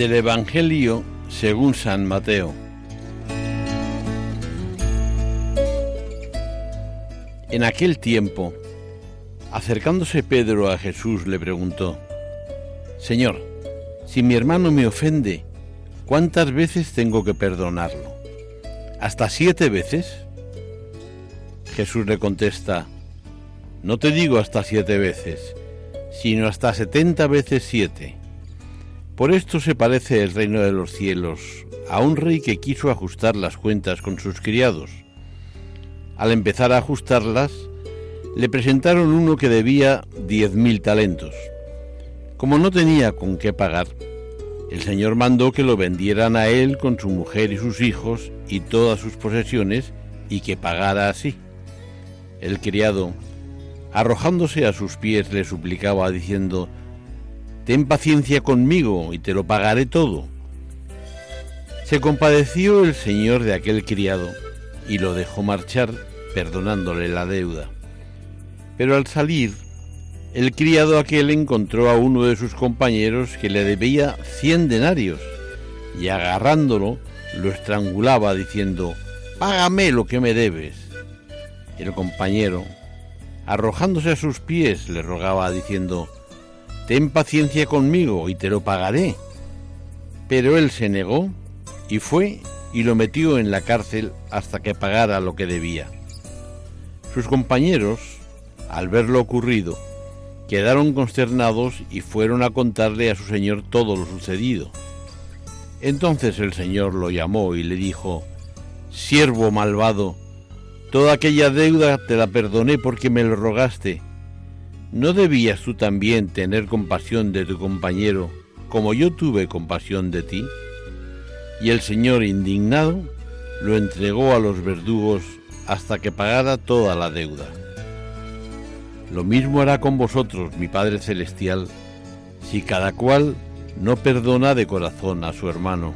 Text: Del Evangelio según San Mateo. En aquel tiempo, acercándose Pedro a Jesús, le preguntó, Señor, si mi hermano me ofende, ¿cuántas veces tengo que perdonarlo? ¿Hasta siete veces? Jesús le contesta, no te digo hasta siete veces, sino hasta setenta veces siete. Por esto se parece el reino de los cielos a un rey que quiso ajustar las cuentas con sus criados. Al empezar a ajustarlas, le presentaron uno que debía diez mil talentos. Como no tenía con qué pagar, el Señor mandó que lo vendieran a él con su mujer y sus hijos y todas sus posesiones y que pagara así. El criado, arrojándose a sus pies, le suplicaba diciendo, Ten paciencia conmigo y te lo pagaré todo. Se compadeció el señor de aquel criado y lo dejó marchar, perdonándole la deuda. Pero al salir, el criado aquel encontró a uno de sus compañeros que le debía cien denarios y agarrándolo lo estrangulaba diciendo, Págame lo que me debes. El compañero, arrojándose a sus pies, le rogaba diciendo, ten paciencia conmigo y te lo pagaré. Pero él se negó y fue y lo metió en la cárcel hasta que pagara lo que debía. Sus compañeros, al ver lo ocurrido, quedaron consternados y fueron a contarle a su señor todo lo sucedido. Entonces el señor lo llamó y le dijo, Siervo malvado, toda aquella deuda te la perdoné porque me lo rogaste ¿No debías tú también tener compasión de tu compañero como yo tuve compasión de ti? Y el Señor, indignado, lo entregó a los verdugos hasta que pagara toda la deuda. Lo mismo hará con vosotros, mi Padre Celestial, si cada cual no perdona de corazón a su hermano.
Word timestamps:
Del 0.00 0.14
Evangelio 0.14 1.04
según 1.28 1.74
San 1.74 2.06
Mateo. 2.06 2.54
En 7.50 7.62
aquel 7.64 7.98
tiempo, 7.98 8.54
acercándose 9.52 10.22
Pedro 10.22 10.70
a 10.70 10.78
Jesús, 10.78 11.26
le 11.26 11.38
preguntó, 11.38 11.98
Señor, 12.98 13.42
si 14.06 14.22
mi 14.22 14.36
hermano 14.36 14.70
me 14.70 14.86
ofende, 14.86 15.44
¿cuántas 16.06 16.50
veces 16.50 16.92
tengo 16.92 17.22
que 17.22 17.34
perdonarlo? 17.34 18.14
¿Hasta 19.02 19.28
siete 19.28 19.68
veces? 19.68 20.24
Jesús 21.74 22.06
le 22.06 22.18
contesta, 22.18 22.86
no 23.82 23.98
te 23.98 24.12
digo 24.12 24.38
hasta 24.38 24.64
siete 24.64 24.96
veces, 24.96 25.54
sino 26.10 26.48
hasta 26.48 26.72
setenta 26.72 27.26
veces 27.26 27.64
siete. 27.64 28.19
Por 29.20 29.34
esto 29.34 29.60
se 29.60 29.74
parece 29.74 30.22
el 30.22 30.32
reino 30.32 30.62
de 30.62 30.72
los 30.72 30.92
cielos 30.92 31.66
a 31.90 32.00
un 32.00 32.16
rey 32.16 32.40
que 32.40 32.56
quiso 32.56 32.90
ajustar 32.90 33.36
las 33.36 33.58
cuentas 33.58 34.00
con 34.00 34.18
sus 34.18 34.40
criados. 34.40 34.90
Al 36.16 36.32
empezar 36.32 36.72
a 36.72 36.78
ajustarlas, 36.78 37.52
le 38.34 38.48
presentaron 38.48 39.12
uno 39.12 39.36
que 39.36 39.50
debía 39.50 40.04
diez 40.26 40.54
mil 40.54 40.80
talentos. 40.80 41.34
Como 42.38 42.56
no 42.56 42.70
tenía 42.70 43.12
con 43.12 43.36
qué 43.36 43.52
pagar, 43.52 43.88
el 44.70 44.80
Señor 44.80 45.16
mandó 45.16 45.52
que 45.52 45.64
lo 45.64 45.76
vendieran 45.76 46.34
a 46.34 46.48
él 46.48 46.78
con 46.78 46.98
su 46.98 47.10
mujer 47.10 47.52
y 47.52 47.58
sus 47.58 47.82
hijos 47.82 48.32
y 48.48 48.60
todas 48.60 49.00
sus 49.00 49.18
posesiones 49.18 49.92
y 50.30 50.40
que 50.40 50.56
pagara 50.56 51.10
así. 51.10 51.34
El 52.40 52.58
criado, 52.58 53.12
arrojándose 53.92 54.64
a 54.64 54.72
sus 54.72 54.96
pies, 54.96 55.30
le 55.30 55.44
suplicaba 55.44 56.10
diciendo, 56.10 56.70
Ten 57.64 57.86
paciencia 57.86 58.40
conmigo 58.40 59.12
y 59.12 59.18
te 59.18 59.34
lo 59.34 59.44
pagaré 59.44 59.86
todo. 59.86 60.26
Se 61.84 62.00
compadeció 62.00 62.84
el 62.84 62.94
señor 62.94 63.42
de 63.42 63.54
aquel 63.54 63.84
criado 63.84 64.30
y 64.88 64.98
lo 64.98 65.14
dejó 65.14 65.42
marchar, 65.42 65.90
perdonándole 66.34 67.08
la 67.08 67.26
deuda. 67.26 67.68
Pero 68.76 68.96
al 68.96 69.06
salir, 69.06 69.54
el 70.32 70.52
criado 70.54 70.98
aquel 70.98 71.30
encontró 71.30 71.90
a 71.90 71.96
uno 71.96 72.24
de 72.24 72.36
sus 72.36 72.54
compañeros 72.54 73.36
que 73.40 73.50
le 73.50 73.64
debía 73.64 74.16
cien 74.22 74.68
denarios 74.68 75.20
y 76.00 76.08
agarrándolo 76.08 76.98
lo 77.36 77.50
estrangulaba 77.50 78.34
diciendo, 78.34 78.94
Págame 79.38 79.90
lo 79.90 80.06
que 80.06 80.20
me 80.20 80.34
debes. 80.34 80.76
El 81.78 81.92
compañero, 81.92 82.64
arrojándose 83.46 84.10
a 84.10 84.16
sus 84.16 84.38
pies, 84.38 84.88
le 84.88 85.02
rogaba 85.02 85.50
diciendo, 85.50 86.08
ten 86.90 87.08
paciencia 87.08 87.66
conmigo 87.66 88.28
y 88.28 88.34
te 88.34 88.50
lo 88.50 88.62
pagaré. 88.62 89.14
Pero 90.28 90.58
él 90.58 90.72
se 90.72 90.88
negó 90.88 91.30
y 91.88 92.00
fue 92.00 92.40
y 92.72 92.82
lo 92.82 92.96
metió 92.96 93.38
en 93.38 93.52
la 93.52 93.60
cárcel 93.60 94.10
hasta 94.32 94.58
que 94.58 94.74
pagara 94.74 95.20
lo 95.20 95.36
que 95.36 95.46
debía. 95.46 95.86
Sus 97.14 97.28
compañeros, 97.28 98.00
al 98.68 98.88
ver 98.88 99.08
lo 99.08 99.20
ocurrido, 99.20 99.78
quedaron 100.48 100.92
consternados 100.92 101.74
y 101.92 102.00
fueron 102.00 102.42
a 102.42 102.50
contarle 102.50 103.12
a 103.12 103.14
su 103.14 103.22
señor 103.22 103.62
todo 103.62 103.94
lo 103.94 104.04
sucedido. 104.04 104.72
Entonces 105.80 106.40
el 106.40 106.54
señor 106.54 106.94
lo 106.94 107.10
llamó 107.10 107.54
y 107.54 107.62
le 107.62 107.76
dijo, 107.76 108.24
Siervo 108.90 109.52
malvado, 109.52 110.16
toda 110.90 111.12
aquella 111.12 111.50
deuda 111.50 112.04
te 112.08 112.16
la 112.16 112.26
perdoné 112.26 112.78
porque 112.78 113.10
me 113.10 113.22
lo 113.22 113.36
rogaste 113.36 114.02
¿No 114.92 115.12
debías 115.12 115.60
tú 115.60 115.74
también 115.74 116.26
tener 116.26 116.66
compasión 116.66 117.32
de 117.32 117.44
tu 117.44 117.58
compañero 117.58 118.28
como 118.68 118.92
yo 118.92 119.12
tuve 119.12 119.46
compasión 119.46 120.10
de 120.10 120.24
ti? 120.24 120.44
Y 121.60 121.70
el 121.70 121.80
Señor, 121.80 122.24
indignado, 122.24 123.00
lo 123.62 123.76
entregó 123.76 124.34
a 124.34 124.40
los 124.40 124.64
verdugos 124.64 125.22
hasta 125.68 126.00
que 126.00 126.10
pagara 126.10 126.56
toda 126.56 126.96
la 126.96 127.08
deuda. 127.08 127.46
Lo 129.12 129.22
mismo 129.22 129.60
hará 129.60 129.80
con 129.80 129.96
vosotros, 129.96 130.56
mi 130.56 130.66
Padre 130.66 130.98
Celestial, 130.98 131.68
si 132.50 132.60
cada 132.60 132.92
cual 132.92 133.36
no 133.80 133.94
perdona 133.94 134.56
de 134.56 134.66
corazón 134.66 135.22
a 135.22 135.32
su 135.32 135.48
hermano. 135.48 135.94